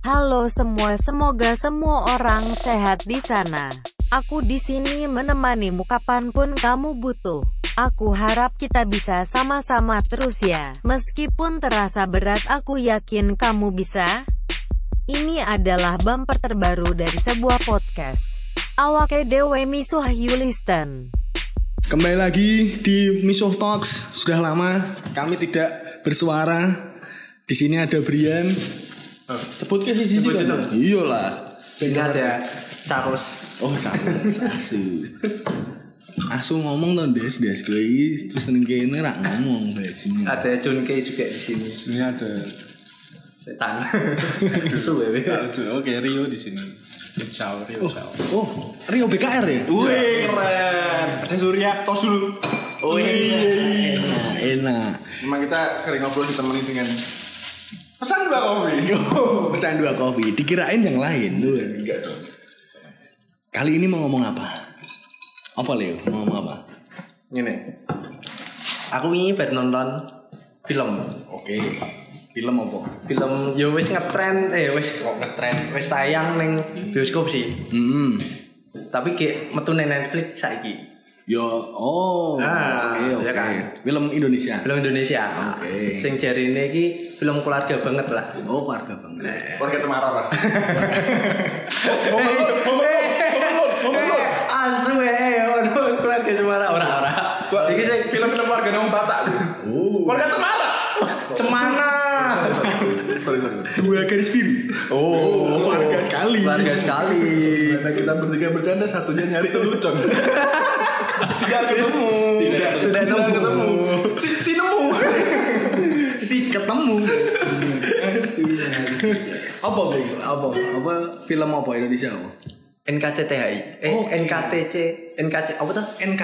[0.00, 3.68] Halo semua, semoga semua orang sehat di sana.
[4.08, 7.44] Aku di sini menemanimu kapan pun kamu butuh.
[7.76, 10.72] Aku harap kita bisa sama-sama terus ya.
[10.88, 14.08] Meskipun terasa berat, aku yakin kamu bisa.
[15.04, 18.56] Ini adalah bumper terbaru dari sebuah podcast.
[18.80, 21.12] Awake dewe misuh Yulisten.
[21.92, 24.16] Kembali lagi di Misuh Talks.
[24.16, 24.80] Sudah lama
[25.12, 26.72] kami tidak bersuara.
[27.44, 28.48] Di sini ada Brian.
[29.36, 30.34] Sebut ke sisi kan?
[30.38, 30.62] jeneng.
[30.72, 31.44] Iyalah.
[31.58, 32.42] Sini ada
[32.86, 33.24] Charles.
[33.60, 34.00] Oh, salah.
[34.56, 35.06] Asu.
[36.30, 40.22] Asu ngomong dong Des, Des gue iki terus neng kene rak ngomong kayak sini.
[40.26, 41.68] Ada Kay juga di sini.
[41.68, 42.30] Ini ada
[43.40, 43.80] Setan.
[44.84, 45.08] Su ya.
[45.08, 45.24] Be.
[45.72, 46.60] Oke Rio di sini.
[47.32, 48.12] Ciao Rio ciao.
[48.36, 49.62] Oh, Rio BKR ya?
[49.66, 51.08] Wih keren.
[51.24, 52.36] Ada Surya tos dulu.
[52.84, 53.40] Oh iya.
[53.90, 54.92] Enak, enak.
[55.24, 56.88] Memang kita sering ngobrol ditemani dengan
[58.00, 58.74] pesan dua kopi.
[59.20, 60.32] Oh, pesan dua kopi.
[60.32, 61.54] Dikirain yang lain tuh.
[61.60, 62.20] Enggak dong.
[63.52, 64.46] Kali ini mau ngomong apa?
[65.60, 66.00] Apa Leo?
[66.08, 66.54] Mau ngomong apa?
[67.30, 67.54] Ini.
[68.96, 69.88] Aku ini baru nonton
[70.64, 70.98] film.
[71.28, 71.60] Oke.
[72.30, 72.78] Film apa?
[73.10, 76.62] Film ya wis ngetren, eh wis kok ngetren, wis tayang ning
[76.94, 77.50] bioskop sih.
[77.74, 78.18] Hmm.
[78.70, 80.89] Tapi kayak metu Netflix saiki.
[81.30, 83.30] Yo, oh, Ah, oke, ya oke.
[83.30, 83.70] kan?
[83.86, 84.58] Film Indonesia.
[84.66, 85.30] Film Indonesia.
[85.54, 85.94] Oke.
[85.94, 88.34] Sing jarine iki film keluarga banget lah.
[88.50, 89.54] Oh, warga banget.
[89.54, 90.34] Keluarga Cemara pasti.
[93.80, 97.12] Eh, Asu eh ono keluarga Cemara ora ora.
[97.70, 99.30] Iki sing Film-film keluarga Nong Batak.
[99.70, 100.68] Oh, Keluarga Cemara.
[101.30, 101.90] Cemana.
[103.78, 104.66] Dua garis biru.
[104.90, 106.42] Oh, keluarga sekali.
[106.42, 107.22] Keluarga sekali.
[107.78, 109.94] Karena kita bertiga bercanda satunya nyari lelucon.
[111.20, 112.06] Tidak ketemu.
[112.38, 113.26] Tidak Tidak nemu.
[113.30, 113.66] ketemu.
[114.16, 114.84] Si si nemu.
[116.20, 117.00] Si ketemu.
[119.60, 120.04] apa Bang?
[120.20, 120.46] Apa?
[120.52, 120.92] Apa
[121.24, 122.28] film apa Indonesia apa?
[122.82, 123.54] NKCTHI.
[123.80, 124.74] Eh Oh, NKTC,
[125.16, 125.86] NKC apa tuh?
[126.02, 126.22] NK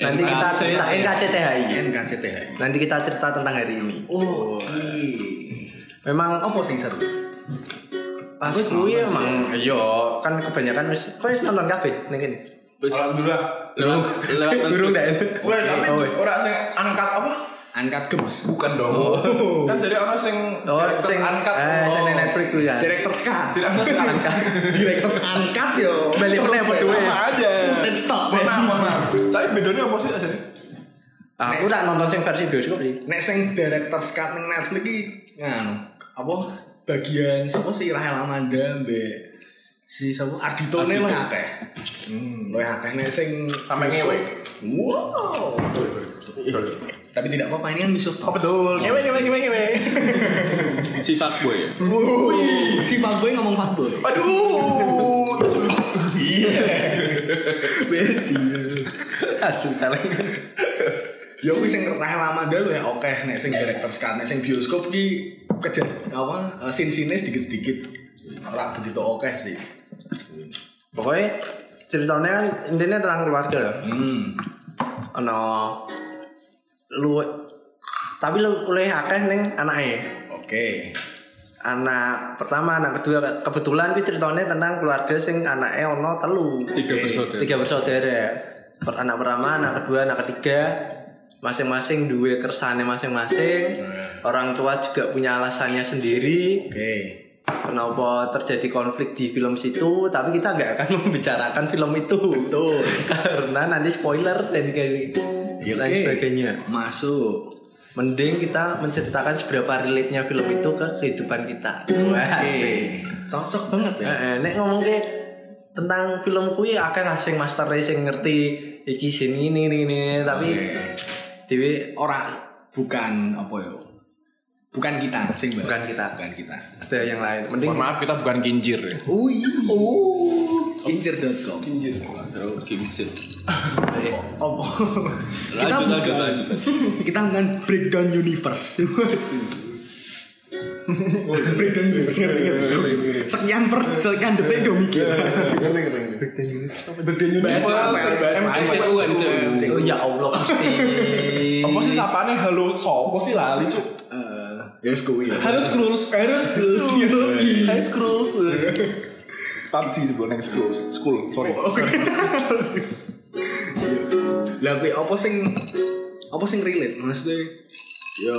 [0.00, 1.60] Nanti kita cerita NKCTHI.
[1.86, 2.36] NKCTH.
[2.58, 3.96] Nanti kita cerita tentang hari ini.
[4.08, 4.58] Oh,
[6.02, 6.98] Memang apa sing seru?
[8.42, 9.78] pas kuwi nonton emang iya
[10.18, 12.36] kan kebanyakan wis kok wis nonton kabeh ning kene.
[12.82, 13.61] Alhamdulillah.
[13.74, 15.04] Lewat lewat burung dah.
[15.40, 17.30] Weh, tapi Oh, orang yang angkat apa?
[17.72, 18.36] Angkat gemes.
[18.46, 18.94] Bukan dong.
[19.64, 21.54] Kan jadi orang sing Oh, sing angkat.
[21.56, 22.78] eh sing ning Netflix kan.
[22.78, 23.46] Director Scott.
[23.56, 24.34] Tidak mesti angkat.
[24.70, 25.94] Director angkat yo.
[26.14, 26.92] Balik meneh apa duwe?
[26.94, 27.50] Sama aja.
[27.80, 28.28] Dan stop.
[29.08, 30.36] Tapi bedanya apa sih asli?
[31.34, 33.02] Aku tak nonton sing versi bioskop sih.
[33.02, 34.96] Nek sing director Scott ning Netflix iki
[35.34, 35.74] nganu
[36.12, 36.34] apa
[36.84, 39.31] bagian siapa sih Rahel Amanda mbek
[39.92, 41.04] si siapa Ardito ne Ardhito.
[41.04, 41.46] luwih akeh.
[42.08, 44.16] Hmm, luwih akeh nek sing Sampai ngewe.
[44.72, 45.52] Wow.
[47.12, 48.80] Tapi tidak apa-apa ini kan misuh Oh betul.
[48.80, 49.64] Ngewe ngewe ngewe ngewe.
[51.04, 51.68] si fuckboy ya?
[51.76, 53.92] Wuih, si Pak Boy ngomong Pak Boy.
[54.00, 55.36] Aduh.
[59.44, 60.08] Asu caleng.
[61.44, 65.36] Ya kuwi sing Rahel Amanda luwih akeh nek sing director Scott nek sing bioskop ki
[65.60, 65.84] kejar
[66.16, 67.92] apa eh, scene-scene sedikit-sedikit
[68.48, 69.81] ora begitu akeh sih.
[70.92, 71.40] Pokoknya
[71.88, 73.62] ceritanya kan intinya tentang keluarga.
[73.84, 74.36] Hmm.
[75.16, 75.40] Ono
[76.92, 77.16] lu
[78.20, 79.92] tapi lu oleh akeh ning anake.
[80.36, 80.92] Oke.
[81.62, 86.66] Anak pertama, anak kedua kebetulan kuwi ceritanya tentang keluarga sing anake ono telu.
[86.68, 87.38] Tiga bersaudara.
[87.40, 88.20] Tiga bersaudara.
[88.82, 90.60] Per- Anak pertama, anak kedua, anak ketiga
[91.38, 93.78] masing-masing dua kersane masing-masing.
[94.22, 96.66] Orang tua juga punya alasannya sendiri.
[96.70, 96.94] Oke.
[97.62, 100.08] Kenapa terjadi konflik di film situ?
[100.08, 102.18] Tapi kita nggak akan membicarakan film itu.
[102.18, 102.80] Betul.
[103.04, 105.16] Karena nanti spoiler dan kayak
[105.62, 106.00] Ya, lain oke.
[106.02, 106.50] sebagainya.
[106.66, 107.54] Masuk.
[107.94, 111.86] Mending kita menceritakan seberapa relate-nya film itu ke kehidupan kita.
[111.86, 113.06] Asik.
[113.28, 114.10] Cocok banget ya.
[114.10, 114.96] Eh, nek ngomong ke
[115.72, 118.38] tentang film kuwi akeh lah sing master sing ngerti
[118.84, 120.00] iki sini ini ini, ini.
[120.20, 120.84] tapi Oke.
[121.46, 122.28] dewe Ora
[122.68, 123.72] bukan apa ya?
[124.72, 125.68] Bukan kita sing bahas.
[125.68, 126.04] Bukan kita.
[126.16, 126.56] Bukan kita.
[126.80, 127.44] ada yang lain.
[127.52, 128.96] Mending Mohon maaf kita bukan kinjir ya.
[129.04, 129.44] Ui.
[129.68, 130.72] Oh.
[130.80, 131.60] Kincir.com.
[131.60, 132.00] Kinjir.
[132.08, 133.04] Oh, kinjir.
[134.00, 134.64] eh, Apa?
[135.52, 136.46] kita Lanjut, bukan, lanjut, lanjut.
[137.04, 138.80] Kita bukan breakdown universe.
[141.52, 143.28] breakdown universe.
[143.28, 145.04] Sekian per sekian detik do mikir.
[146.96, 147.68] Breakdown universe.
[147.68, 147.92] Bahas
[148.40, 149.08] MCU kan,
[149.52, 149.76] MCU.
[149.76, 151.60] oh ya Allah Gusti.
[151.60, 153.91] Apa sih sapane halo sopo sih lali cuk?
[154.82, 155.30] Ya wis kuwi.
[155.30, 156.10] Harus Skrulls.
[156.10, 157.38] harus terus gitu.
[157.70, 158.34] Hai Skrulls.
[159.70, 160.78] PUBG sebenarnya Skrulls.
[160.90, 161.54] School, sorry.
[164.58, 165.54] Lah kuwi apa sing
[166.34, 167.62] apa sing relate maksudnya
[168.26, 168.38] yo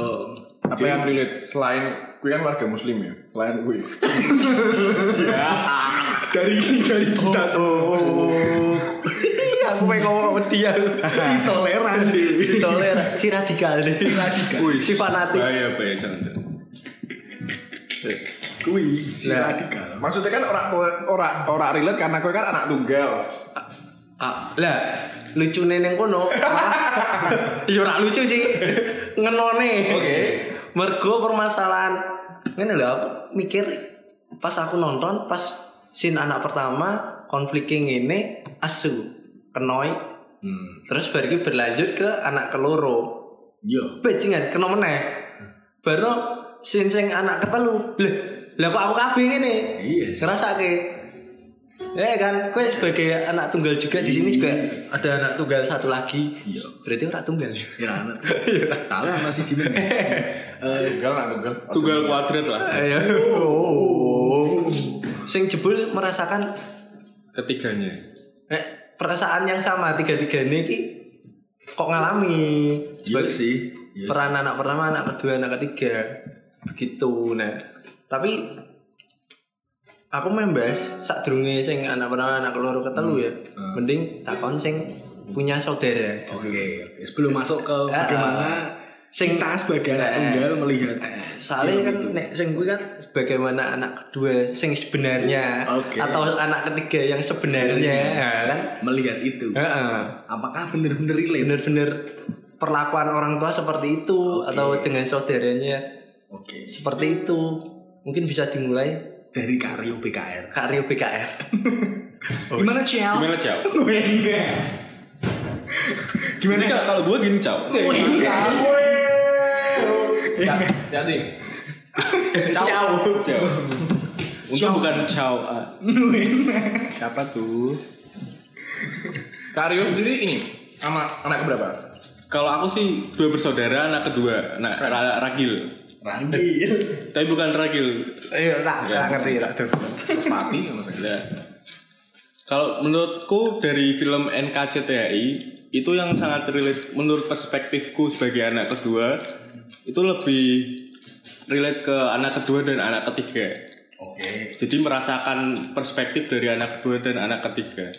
[0.68, 3.14] Apa yang relate selain gue kan warga muslim ya.
[3.32, 3.78] Selain gue.
[6.36, 7.98] dari dari kita semua
[9.74, 10.72] Aku pengen ngomong sama dia.
[11.10, 13.98] si toleran Si toleran, si radikal deh.
[13.98, 14.60] Si radikal.
[14.78, 15.42] Si fanatik.
[15.42, 16.44] Bahaya bahaya jangan jangan.
[18.64, 19.52] kui si Nah.
[19.52, 20.68] radikal Maksudnya kan orang
[21.08, 23.12] orang orang relate karena gue kan anak tunggal.
[24.24, 24.80] Ah, lah
[25.36, 26.30] lucu neneng kono.
[27.72, 28.44] Ya ora lucu sih.
[29.20, 29.72] Ngenone.
[30.00, 30.18] Oke.
[30.74, 31.94] Mergo permasalahan
[32.56, 33.10] ngene lho aku
[33.40, 33.66] mikir
[34.44, 35.40] pas aku nonton pas
[35.94, 38.20] scene anak pertama konfliknya ngene
[38.60, 39.13] asu
[39.54, 39.90] kenoi
[40.42, 40.90] hmm.
[40.90, 43.22] terus iki berlanjut ke anak keloro
[43.64, 44.98] yo bajingan kena meneh
[45.80, 46.12] baru
[46.60, 48.14] scene sing anak ketelu lah
[48.54, 50.22] lah kok aku kabeh ngene Iya sih.
[50.22, 50.74] ngerasake
[51.94, 54.50] ya kan gue sebagai anak tunggal juga di sini juga
[54.90, 56.66] ada anak tunggal satu lagi Iya.
[56.82, 58.18] berarti orang tunggal ya ya anak
[58.90, 61.54] tahu masih sih eh Tunggal anak tunggal.
[61.76, 62.62] Tunggal kuadrat lah.
[62.72, 63.00] Ayo.
[63.36, 64.72] Oh.
[65.28, 66.56] Sing jebul merasakan
[67.36, 67.92] Ketiganya.
[68.48, 68.64] eh,
[69.00, 70.78] perasaan yang sama tiga-tiga ini ki
[71.74, 72.42] kok ngalami?
[73.04, 73.56] Iya sih
[73.94, 76.02] Iya peran anak pertama, anak kedua, anak ketiga.
[76.66, 77.54] Begitu nah.
[78.10, 78.58] Tapi
[80.10, 83.32] aku membahas sak durunge sing anak pertama anak keloro ketelu ya.
[83.78, 84.82] Mending takon sing
[85.30, 86.26] punya saudara.
[86.34, 86.66] Oke oke.
[87.06, 88.50] Sebelum masuk ke Ah, bagaimana
[89.14, 90.98] sing- kita sebagai anak Eh, tunggal melihat.
[91.38, 92.08] Soalnya kan itu.
[92.10, 92.82] nek sing gue kan
[93.12, 96.02] bagaimana anak kedua sing sebenarnya Oke.
[96.02, 98.60] atau anak ketiga yang sebenarnya ya kan?
[98.82, 99.54] Melihat itu.
[99.54, 99.94] Heeh.
[100.26, 101.46] apakah benar-benar relate?
[101.46, 101.90] Bener-bener
[102.58, 105.78] perlakuan orang tua seperti itu atau dengan saudaranya
[106.28, 106.66] oke.
[106.66, 107.40] seperti itu.
[108.04, 108.98] Mungkin bisa dimulai
[109.30, 111.30] dari Karyo BKR Kak Rio BKR
[112.54, 113.18] gimana Ciao?
[113.18, 113.60] Gimana Ciao?
[116.38, 117.72] gimana kalau gue gini Ciao.
[120.38, 120.56] Ya,
[120.90, 121.18] jadi.
[122.56, 122.66] Ciao
[123.22, 123.46] Ciao.
[124.50, 125.36] Untung bukan Ciao.
[125.42, 125.66] ah.
[126.98, 127.78] Siapa tuh?
[129.54, 130.36] Karyo sendiri ini
[130.78, 131.70] sama anak berapa?
[132.28, 135.70] Kalau aku sih dua bersaudara, anak kedua, anak ra- ragil.
[136.04, 136.68] Rangil
[137.14, 138.04] Tapi bukan ragil.
[138.34, 139.70] ayo tak ngerti tak tuh
[140.28, 141.14] mati maksudnya.
[141.14, 141.18] Ya.
[142.44, 145.26] Kalau menurutku dari film NKCTHI
[145.72, 149.16] itu yang sangat relate menurut perspektifku sebagai anak kedua
[149.84, 150.46] itu lebih
[151.48, 153.64] relate ke anak kedua dan anak ketiga.
[153.98, 155.40] oke Jadi merasakan
[155.72, 157.92] perspektif dari anak kedua dan anak ketiga.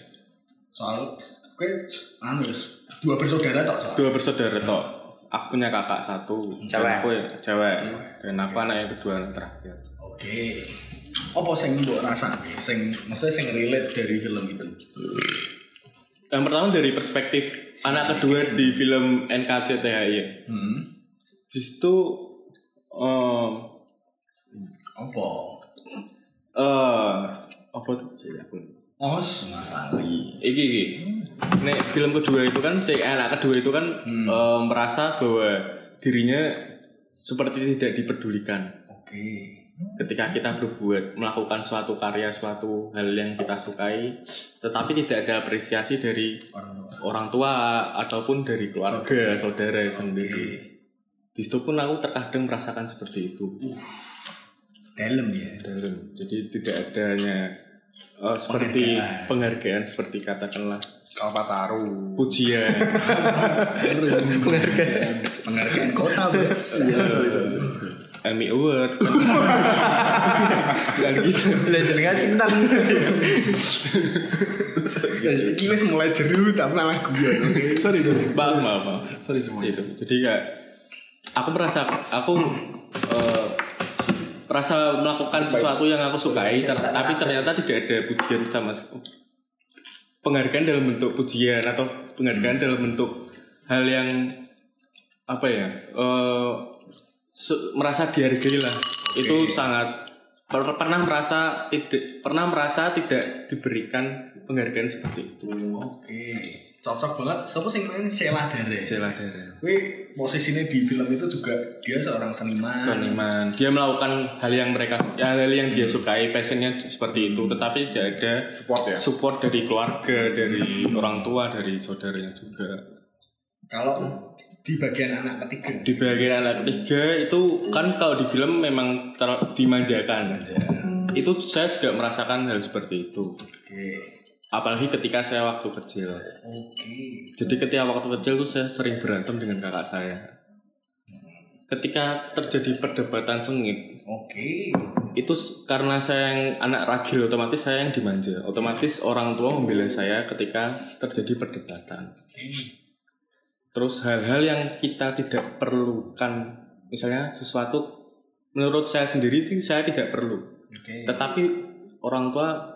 [0.69, 1.15] soal
[1.55, 1.71] gue
[2.19, 4.85] anu wis, dua bersaudara tok soal Dua bersaudara toh.
[5.31, 6.95] Aku punya kakak satu, Cewek.
[6.99, 7.79] aku ya cewek,
[8.23, 9.75] dan aku anak yang kedua yang terakhir.
[9.99, 10.39] oke
[11.35, 14.67] apa sing mbok rasake sing maksudnya sing relate dari film itu
[16.27, 17.45] Yang pertama dari perspektif
[17.83, 20.27] anak kedua di film NKCTHI ya.
[20.51, 20.79] hmm
[21.55, 21.95] Di situ
[22.91, 23.51] eh
[24.99, 25.27] apa?
[26.59, 27.19] Eh
[27.71, 27.91] apa?
[28.19, 28.59] Sih aku.
[28.99, 30.85] Os ngarali iki iki.
[31.63, 35.63] Nek film kedua itu kan si anak kedua itu kan eh, merasa bahwa
[36.03, 36.59] dirinya
[37.15, 38.91] seperti tidak dipedulikan.
[38.91, 39.63] Oke.
[40.03, 44.27] Ketika kita berbuat melakukan suatu karya suatu hal yang kita sukai
[44.59, 46.99] tetapi tidak ada apresiasi dari orang tua.
[47.03, 47.53] orang tua
[48.03, 49.83] ataupun dari keluarga saudara.
[49.91, 50.74] sendiri
[51.35, 53.59] di situ pun aku terkadang merasakan seperti itu.
[54.95, 55.51] Dalam ya.
[55.59, 56.15] Dalam.
[56.15, 57.51] Jadi tidak adanya
[58.17, 59.27] eh, seperti Penghargaan.
[59.27, 59.83] penghargaan.
[59.83, 60.79] seperti katakanlah
[61.11, 62.15] Kalpataru.
[62.15, 62.71] pujian.
[64.41, 65.15] Penghargaan.
[65.43, 66.63] Penghargaan kota bos.
[68.25, 68.97] Emmy Award.
[68.97, 69.13] Kan
[70.97, 71.45] bukan gitu.
[71.69, 72.51] Jenengan sinten
[75.55, 78.81] Iki wis mulai jeru tapi malah gue oke sorry sorry maaf maaf.
[78.83, 79.61] Maaf Sorry semua.
[79.65, 79.83] itu.
[79.99, 80.41] Jadi kayak
[81.35, 82.35] aku merasa aku
[83.11, 83.47] eh,
[84.47, 89.03] merasa melakukan sesuatu yang aku sukai ter- tapi ternyata tidak ada pujian sama sekali
[90.25, 91.85] penghargaan dalam bentuk pujian atau
[92.17, 93.29] penghargaan dalam bentuk
[93.69, 94.31] hal yang
[95.25, 95.69] apa ya
[97.35, 98.75] se- merasa dihargai lah.
[99.19, 100.15] Itu sangat
[100.47, 105.51] per- pernah merasa tidak pernah merasa tidak diberikan penghargaan seperti itu.
[105.75, 106.39] Oke
[106.85, 107.39] cocok banget.
[107.49, 112.29] Siapa sing main Sheila Dare Sheila Dara Wih, posisinya di film itu juga dia seorang
[112.29, 112.77] seniman.
[112.77, 113.49] seniman.
[113.57, 116.29] Dia melakukan hal yang mereka ya, hal yang dia sukai.
[116.29, 117.49] Passionnya seperti itu.
[117.49, 118.97] Tetapi tidak ada Support ya?
[119.01, 122.69] support dari keluarga dari orang tua dari saudaranya juga.
[123.65, 124.21] Kalau
[124.61, 127.41] di bagian anak ketiga, di bagian anak ketiga itu
[127.73, 130.37] kan kalau di film memang ter- dimanjakan.
[131.17, 133.33] Itu saya juga merasakan hal seperti itu.
[133.33, 133.81] Oke,
[134.55, 136.15] apalagi ketika saya waktu kecil.
[136.45, 136.95] Oke,
[137.35, 140.17] jadi ketika waktu kecil tuh saya sering berantem dengan kakak saya.
[141.65, 144.71] Ketika terjadi perdebatan sengit Oke.
[145.15, 148.45] itu s- karena saya yang anak ragil otomatis saya yang dimanja.
[148.45, 150.71] Otomatis orang tua membela saya ketika
[151.01, 152.15] terjadi perdebatan.
[153.75, 156.63] Terus hal-hal yang kita tidak perlukan.
[156.93, 158.07] Misalnya sesuatu
[158.53, 160.39] menurut saya sendiri sih saya tidak perlu.
[160.75, 161.07] Oke.
[161.07, 161.43] tetapi
[162.03, 162.74] orang tua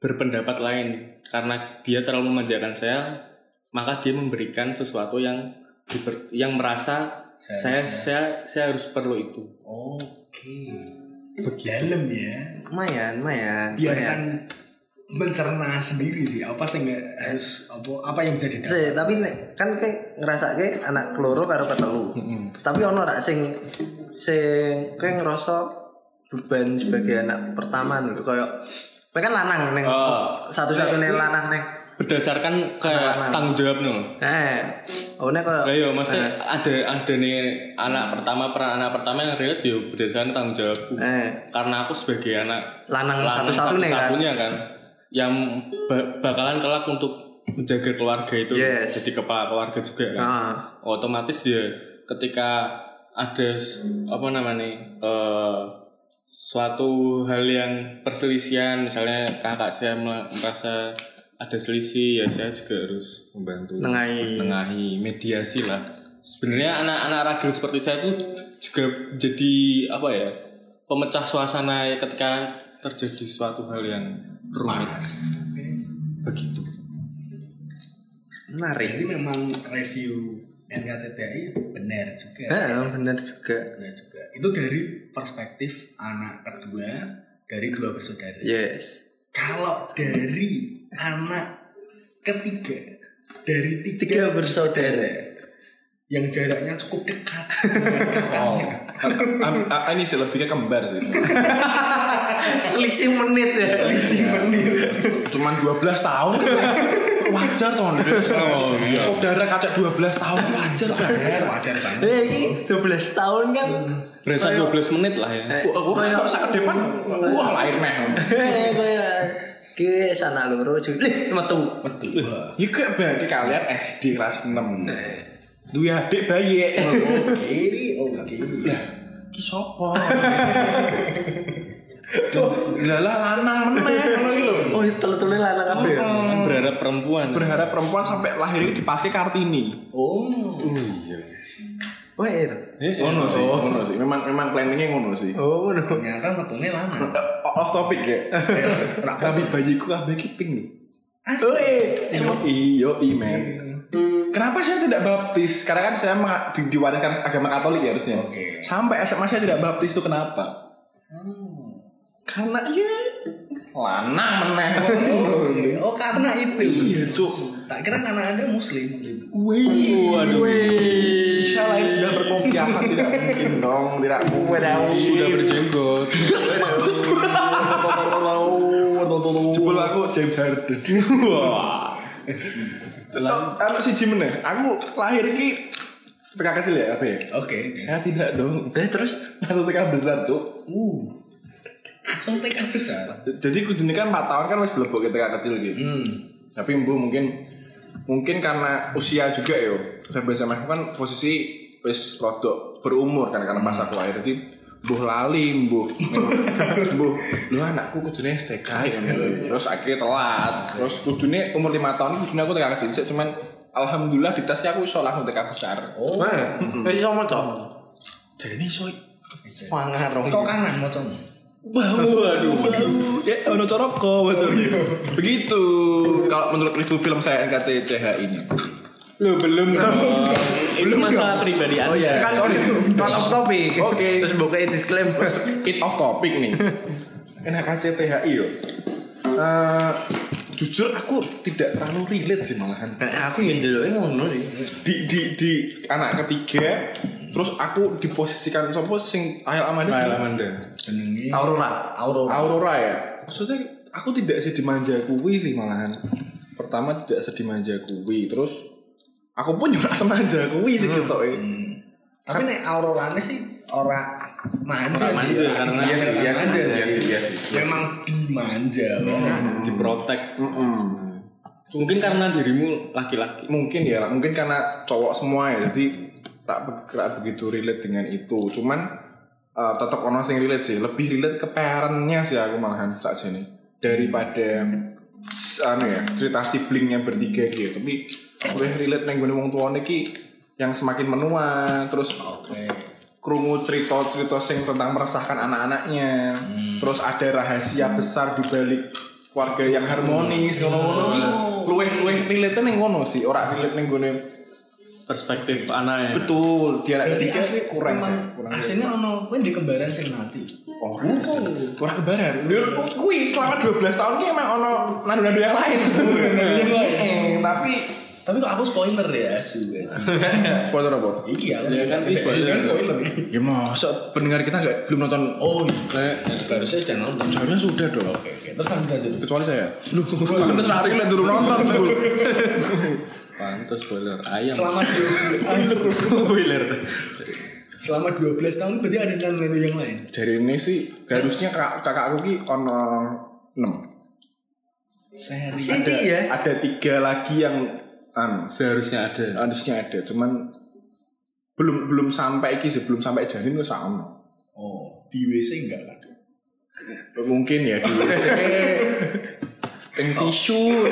[0.00, 0.88] berpendapat lain
[1.28, 2.98] karena dia terlalu memanjakan saya
[3.70, 5.54] maka dia memberikan sesuatu yang
[5.86, 9.44] diper- yang merasa saya saya saya harus perlu itu
[11.40, 11.62] Oke.
[11.64, 12.36] Dalam ya.
[12.68, 13.68] Lumayan, lumayan.
[13.78, 14.20] Biarkan
[15.10, 18.70] mencerna sendiri sih apa sih nggak harus apa apa yang bisa didapat.
[18.70, 19.12] Sih, tapi
[19.58, 22.04] kan kayak ngerasa kayak anak keloro karo ketelu.
[22.62, 23.50] Tapi ono rak sing
[24.14, 25.54] sing kayak ngerasa
[26.30, 28.62] beban sebagai anak pertama lho kayak
[29.10, 30.46] kowe kan lanang neng Oh.
[30.48, 31.64] satu-satunya Nek, kuwi- lanang neng.
[31.96, 33.28] berdasarkan kayak Anak-anak.
[33.30, 33.92] tanggung jawab no.
[34.18, 34.56] Eh,
[35.16, 37.36] oh nek kayak Lah yo mesti ada ada nih
[37.76, 40.96] anak pertama peran anak pertama yang relate yo berdasarkan tanggung jawabku.
[40.96, 44.00] eh Karena aku sebagai anak lanang satu-satunya kan.
[44.06, 44.52] satunya kan
[45.10, 45.32] yang
[45.84, 47.12] ba- bakalan kelak untuk
[47.46, 48.96] menjaga keluarga itu Yes.
[48.96, 50.22] jadi kepala keluarga juga kan.
[50.22, 50.52] Ah,
[50.82, 51.66] otomatis dia
[52.06, 52.64] ketika
[53.12, 53.48] ada
[54.08, 55.58] apa namanya eh,
[56.30, 57.72] suatu hal yang
[58.06, 60.94] perselisihan misalnya kakak saya merasa
[61.40, 64.38] ada selisih ya saya juga harus membantu Nengahi.
[64.38, 65.82] nengahi mediasi lah
[66.22, 68.10] sebenarnya anak-anak ragil seperti saya itu
[68.62, 68.84] juga
[69.18, 69.54] jadi
[69.90, 70.30] apa ya
[70.86, 74.04] pemecah suasana ya ketika terjadi suatu hal yang
[74.54, 75.02] rumit
[76.24, 76.70] begitu
[78.50, 78.98] menarik.
[78.98, 79.38] Jadi memang
[79.70, 81.42] review NKCTI
[81.74, 82.44] benar juga.
[82.46, 83.56] Eh, benar juga.
[83.74, 84.22] Benar juga.
[84.32, 86.90] Itu dari perspektif anak kedua
[87.44, 88.38] dari dua bersaudara.
[88.40, 89.02] Yes.
[89.30, 91.74] Kalau dari anak
[92.22, 92.78] ketiga
[93.42, 95.28] dari tiga, Tiga bersaudara.
[96.10, 97.46] yang jaraknya cukup dekat
[99.70, 100.98] a- ini sih lebih ke kembar sih.
[102.66, 103.68] Selisih menit ya.
[103.78, 104.90] Selisih menit.
[105.30, 106.34] Cuman 12 tahun
[107.30, 108.28] wajar toh Des.
[108.40, 109.02] Oh, iya.
[109.02, 110.98] Saudara kaca 12 tahun wajar lah.
[110.98, 112.00] Wajar, wajar banget.
[112.06, 113.68] Eh, ini 12 tahun kan.
[114.20, 116.76] berasa 12 menit lah ya Eh, kok sak depan.
[117.08, 117.94] Wah, lahir meh.
[118.36, 119.14] Eh, kayak
[119.60, 121.04] Ki sana loro juga.
[121.04, 121.60] Lih, metu.
[121.84, 122.24] Betul.
[122.56, 124.56] Ya bagi kalian SD kelas 6.
[125.70, 126.80] Dua adik bayi.
[126.80, 127.56] Oke,
[128.00, 128.36] oke.
[128.64, 128.82] Lah,
[129.28, 129.88] ki sapa?
[132.80, 134.54] Lanang meneh ngono iki lho.
[134.74, 135.94] Oh, telu-telu lanang kabeh.
[136.50, 139.90] Berharap perempuan Berharap perempuan sampai lahir ini dipakai Kartini.
[139.94, 140.26] Oh,
[142.20, 142.50] Wait.
[143.00, 143.96] Ngono sih, ngono sih.
[143.96, 145.32] Memang memang planningnya ngono sih.
[145.40, 145.80] Oh, no.
[145.80, 146.92] ternyata metune lama.
[147.00, 148.28] Eh, Off topic ya.
[149.24, 150.52] Tapi bayiku kabeh ki pink.
[151.40, 152.12] Oh, eh.
[152.12, 153.42] Yo iyo men.
[154.30, 155.64] Kenapa saya tidak baptis?
[155.66, 156.14] Karena kan saya
[156.54, 158.20] di- diwariskan agama Katolik ya harusnya.
[158.22, 158.62] Oke.
[158.62, 160.70] Sampai SMA saya tidak baptis itu kenapa?
[162.30, 162.94] Karena ya
[163.74, 164.70] lanang meneh.
[164.86, 165.66] Oke.
[165.82, 166.62] Oh, karena itu.
[166.62, 167.34] Iya, Cuk.
[167.66, 169.02] Tak kira karena Anda muslim.
[169.30, 170.42] Wih, waduh.
[170.42, 174.90] Insya Allah yang sudah berkopiahan tidak mungkin dong, tidak mungkin.
[174.94, 176.08] sudah berjenggot
[179.50, 180.78] Jebul aku James Harden.
[181.26, 181.98] wah
[183.58, 184.30] anu siji meneh.
[184.42, 185.70] Aku lahir iki
[186.30, 187.18] TK kecil ya, apa ya?
[187.42, 187.74] Oke.
[187.74, 188.70] Saya tidak dong.
[188.70, 190.66] Eh, terus Langsung TK besar, Cuk.
[190.70, 191.29] Uh.
[192.10, 193.04] Langsung TK besar.
[193.22, 195.78] Jadi kudune kan 4 tahun kan wis lebok ke TK kecil gitu.
[195.78, 196.06] Hmm.
[196.50, 197.24] Tapi mbu mungkin
[198.10, 200.02] mungkin karena usia juga yo.
[200.02, 204.32] Sampai SMA aku kan posisi wis rodok berumur kan karena pas aku lahir jadi
[204.80, 205.84] mbuh lali mbuh
[206.96, 207.12] mbuh
[207.52, 208.98] lu anakku kudune STK ya
[209.48, 213.28] terus akhirnya telat terus kudune umur 5 tahun kudune aku TK kecil cuman
[213.76, 216.16] alhamdulillah di tasnya aku iso langsung TK besar Oh.
[216.16, 216.56] Mana?
[216.84, 217.40] Wis iso maca.
[218.40, 218.88] jadi ini iso
[219.68, 220.24] Wangarong.
[220.24, 220.74] Kok kanan
[221.60, 222.24] mocomu?
[222.24, 224.32] waduh ya ono coroko
[225.16, 225.62] begitu.
[226.26, 228.40] Kalau menurut review film saya NKTCH ini.
[229.20, 229.76] Lo belum.
[229.76, 230.32] Dong
[230.80, 232.24] itu masalah pribadi anda iya.
[232.24, 232.56] Kan sorry.
[232.96, 233.76] Not off topic.
[233.76, 234.24] Oke.
[234.24, 235.20] Terus buka disclaimer.
[235.68, 236.56] it off topic nih.
[237.44, 238.48] NKCTHI yo.
[239.28, 239.92] Eh,
[240.56, 242.96] jujur aku tidak terlalu relate sih malahan.
[243.00, 244.42] Eh, aku yang dulu ngono sih.
[244.84, 245.52] di di di
[245.88, 246.96] anak ketiga
[247.30, 250.16] terus aku diposisikan sopo sing Ayel Amanda juga.
[250.18, 251.94] Amanda Jenenge Aurora.
[251.94, 252.30] Aurora.
[252.34, 253.58] Aurora ya maksudnya
[253.90, 255.94] aku tidak sedih manja kuwi sih malahan
[256.54, 258.66] pertama tidak sedih manja kuwi terus
[259.34, 261.38] aku pun juga semanja kuwi sih gitu eh.
[261.38, 261.70] Hmm.
[262.20, 263.38] Tapi nek Aurora ini sih
[263.70, 264.30] ora
[264.62, 265.18] manja Ora sih.
[265.18, 267.36] manja, karena Iya sih, iya sih, iya iya sih, iya sih.
[267.58, 269.18] Memang dimanja loh.
[269.62, 270.20] diprotek
[271.70, 276.10] mungkin karena dirimu laki-laki mungkin ya mungkin karena cowok semua ya jadi
[276.50, 278.50] tak, be- tak begitu relate dengan itu.
[278.50, 278.90] Cuman
[279.54, 283.46] eh, tetap ono sing relate sih, lebih relate ke parentnya sih aku malahan saat sini
[283.78, 284.66] daripada
[285.60, 287.78] anu ya cerita siblingnya bertiga gitu.
[287.78, 287.94] Tapi
[288.58, 290.10] lebih relate neng gue wong tuane ki
[290.58, 291.46] yang semakin menua
[291.88, 292.68] terus Oke.
[293.20, 296.36] krungu cerita-cerita sing tentang meresahkan anak-anaknya.
[296.80, 298.92] Terus ada rahasia besar di balik
[299.30, 301.22] keluarga yang harmonis ngono-ngono ki
[301.70, 304.10] luweh-luweh relate ning ngono sih, ora relate ning gone
[305.10, 308.50] perspektif anaknya betul anak Berarti ketiga asli kurang sih, kurang.
[308.54, 310.46] Aslinya ono kowe di kembaran sing mati.
[310.70, 310.94] Oh,
[311.74, 312.46] kurang kebaran.
[312.46, 315.78] Lho, kuwi selama 12 tahun ki emang ono nadu-nadu yang lain
[316.62, 317.42] yang lain.
[317.42, 317.74] tapi
[318.20, 319.58] Tapi kok aku spoiler ya, su.
[320.70, 321.24] spoiler apa?
[321.26, 322.46] Iki ya, Ya kan, ini spoiler.
[322.46, 322.96] kan spoiler.
[323.26, 326.14] Ya masa pendengar kita nggak belum nonton Oh, iya.
[326.46, 327.26] Harusnya sudah nonton.
[327.32, 328.14] Harusnya sudah dong.
[328.14, 328.48] Oke, oke.
[328.54, 329.12] Terus lanjut lanjut.
[329.24, 329.66] Kecuali saya.
[329.90, 331.58] Lu, pantes lari lah dulu nonton
[333.40, 333.64] dulu.
[333.64, 336.62] pantas spoiler ayam Selama 12 spoiler
[337.80, 339.96] selama 12 tahun berarti ada nano yang lain.
[340.12, 342.80] Dari ini sih harusnya kak kakakku ki ono
[343.56, 343.64] 6.
[345.10, 345.56] Seri.
[345.58, 346.20] ada, ya?
[346.30, 347.66] ada tiga lagi yang
[348.14, 350.54] anu seharusnya ada harusnya ada cuman
[351.58, 354.22] belum belum sampai iki sih belum sampai janin wis ono
[354.54, 355.98] Oh, di WC enggak kan?
[357.24, 358.24] mungkin ya di WC
[359.98, 360.84] yang tisu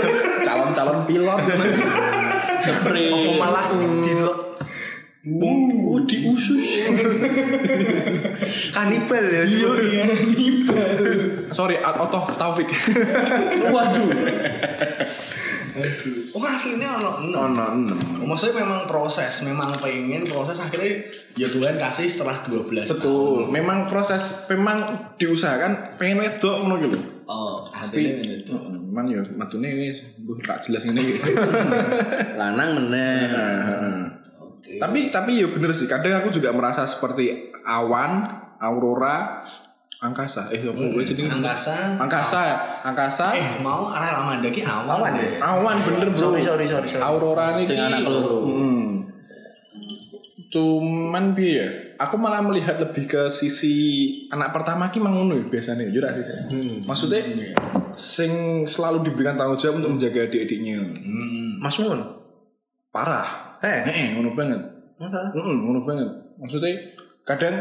[0.43, 1.43] calon-calon pilot
[2.63, 4.13] spray Apa malah di
[5.29, 6.57] oh di usus.
[8.77, 9.43] Kanibal ya.
[9.45, 10.05] Iya,
[11.53, 12.71] sorry out of taufik
[13.75, 14.09] waduh.
[16.35, 17.55] Oh, aslinya ono enam.
[17.55, 17.99] ono enam.
[18.27, 21.07] Maksudnya memang proses, memang pengen proses akhirnya
[21.39, 23.47] ya Tuhan kasih setelah 12 betul.
[23.47, 26.99] memang proses memang diusahakan pengen wedok ngono gitu
[27.29, 28.57] Oh, gitu.
[28.89, 31.21] man ya matune wis buh tak jelas ngene iki
[32.41, 33.29] lanang meneh
[34.41, 34.81] Oke.
[34.81, 37.29] tapi tapi ya bener sih kadang aku juga merasa seperti
[37.63, 38.25] awan
[38.57, 39.45] aurora
[39.99, 41.99] angkasa eh apa gue jadi Angkasa.
[41.99, 42.41] angkasa
[42.81, 44.89] angkasa Eh, mau arah Amanda ki awan.
[44.89, 45.29] Awan ya?
[45.43, 47.03] awan bener bro Sorry, sorry, sorry, sorry.
[47.03, 48.47] aurora nih Sing anak keloro.
[48.47, 48.78] hmm.
[50.49, 51.69] Cuman ya
[52.01, 56.25] aku malah melihat lebih ke sisi anak pertama ki mang ngono ya biasanya jujur sih
[56.89, 57.21] maksudnya
[57.99, 61.61] sing selalu diberikan tanggung jawab untuk menjaga adik-adiknya Hmm.
[61.61, 62.01] Mas Mun.
[62.89, 66.09] parah Eh, eh ngono banget ngono banget.
[66.39, 66.75] Maksudnya
[67.23, 67.55] kadang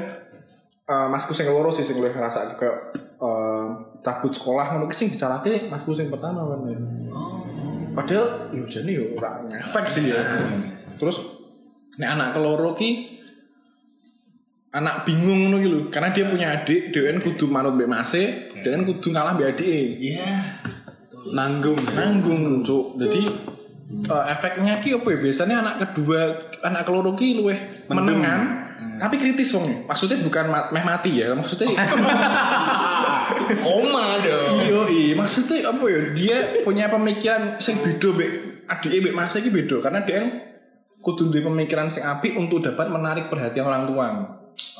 [0.87, 3.65] eh, masku sing loro sih sing luwih ngrasa juga eh,
[4.01, 6.59] cabut sekolah ngono sing disalahke masku sing pertama kan.
[6.69, 6.77] ya.
[7.97, 10.21] Padahal yo jane yo ora ngefek sih ya.
[11.01, 11.17] Terus
[11.97, 13.17] nek anak keloro ki
[14.67, 18.77] anak bingung ngono ki lho, karena dia punya adik, dhewe kudu manut mbek mase, dhewe
[18.85, 19.97] kudu ngalah mbek adike.
[19.97, 20.29] Iya.
[21.27, 22.95] nanggung Nanggung, Cuk.
[23.01, 23.25] Jadi
[24.07, 25.17] eh, efeknya ki apa ya?
[25.17, 26.19] Biasanya anak kedua,
[26.61, 27.57] anak keloro ki luweh
[27.89, 28.41] menengan,
[29.01, 29.89] tapi kritis wong.
[29.89, 31.73] Maksudnya bukan ma- meh mati ya, maksudnya
[33.65, 34.55] Koma dong.
[34.61, 35.99] iya iya, maksudnya apa ya?
[36.13, 38.31] Dia punya pemikiran sing beda mbek
[38.67, 40.46] adike mbek mase ki beda karena dia
[41.07, 44.07] kudu duwe pemikiran sing apik untuk dapat menarik perhatian orang tua.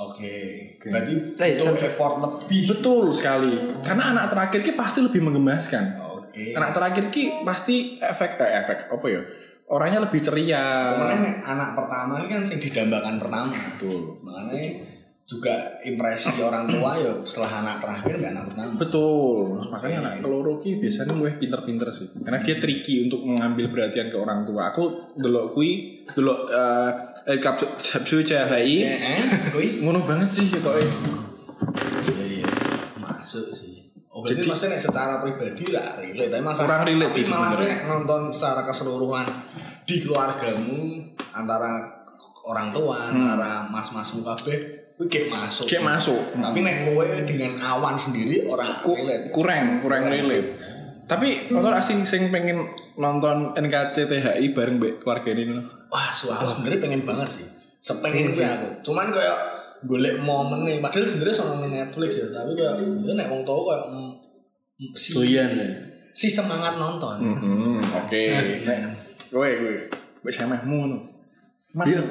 [0.03, 0.35] Oke.
[0.83, 2.75] Berarti Eh, itu effort lebih.
[2.75, 3.55] Betul sekali.
[3.79, 6.03] Karena anak terakhir ki pasti lebih menggemaskan.
[6.03, 6.51] Oke.
[6.51, 9.21] Anak terakhir ki pasti efek eh, efek apa ya?
[9.71, 10.99] Orangnya lebih ceria.
[10.99, 13.55] Nek anak pertama kan sing didambakan pertama.
[13.55, 14.19] Betul.
[14.19, 14.67] Makanya
[15.27, 18.71] juga impresi orang tua ya setelah anak terakhir nggak anak pertama.
[18.79, 19.59] Betul.
[19.67, 22.07] Makanya anak keloro ki biasanya luwih pinter-pinter sih.
[22.23, 24.71] Karena dia tricky untuk mengambil perhatian ke orang tua.
[24.71, 26.91] Aku delok kui, eh
[27.27, 28.75] eh kapsu kapsu CHI.
[29.51, 29.67] Kui.
[29.83, 30.87] Ngono banget sih gitu eh.
[32.07, 32.47] Iya iya.
[32.95, 33.91] Masuk sih.
[34.07, 37.83] Oh, berarti Jadi- maksudnya secara pribadi lah relate, tapi masalah Kurang relate sih malah nek
[37.83, 39.27] nonton secara keseluruhan
[39.83, 41.03] di keluargamu
[41.35, 41.83] antara
[42.47, 45.65] orang tua, antara mas-masmu kabeh, kayak masuk.
[45.69, 46.21] Kayak masuk.
[46.33, 49.29] Tapi nek kowe dengan awan sendiri orang Ku- relate.
[49.29, 50.57] kurang, kurang relate.
[51.05, 55.61] Tapi nonton asing sing pengen nonton NKCTHI bareng mbek keluarga ini.
[55.87, 57.45] Wah, suara sebenarnya pengen banget sih.
[57.79, 58.81] Sepengen sih aku.
[58.91, 59.37] Cuman kayak
[59.85, 60.81] golek momen nih.
[60.81, 64.11] Padahal sebenarnya sama Netflix ya, tapi kayak ya nek wong tau kayak mm,
[64.81, 65.69] mm, si, doyan ya
[66.17, 67.21] si semangat nonton.
[67.21, 68.23] Hmm, oke.
[68.65, 68.77] Nek
[69.29, 69.73] kowe kowe
[70.25, 70.97] mbek samehmu ngono.
[71.85, 72.01] Iya.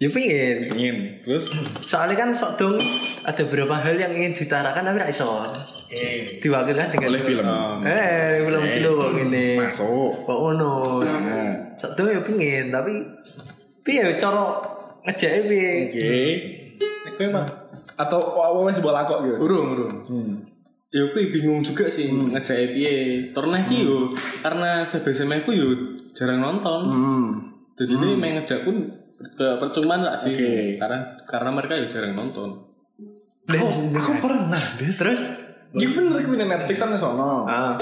[0.00, 0.56] Ya pengen.
[0.72, 0.96] Ingin.
[1.20, 1.52] Terus
[1.84, 2.80] Soalnya kan sok dong
[3.20, 5.28] ada beberapa hal yang ingin ditarakan tapi iso.
[5.92, 7.44] Eh, Diwakilkan dengan oleh film.
[7.84, 9.60] Eh, film kilo kok gini.
[9.60, 10.24] Masuk.
[10.24, 11.04] Kok ngono.
[11.04, 12.92] Nah, Sok dong ya pengen tapi
[13.84, 14.56] piye cara
[15.04, 15.70] ngejake piye?
[15.92, 16.16] Oke.
[16.80, 17.46] Nek kowe mah
[18.00, 19.36] atau awal wis bola kok gitu.
[19.44, 19.92] urung urung
[20.88, 24.08] ya aku bingung juga sih ngejak piye karena iki yo
[24.40, 25.68] karena sebeseme aku yo
[26.16, 27.28] jarang nonton Hmm.
[27.76, 28.88] jadi ini main ngejak pun
[29.36, 30.80] percumaan lah sih Oke.
[30.80, 32.48] karena karena mereka ya jarang nonton
[33.50, 34.94] Dan Aku pernah, Des.
[34.94, 35.20] terus
[35.74, 37.46] aku punya Netflix sama sono.
[37.50, 37.74] ah,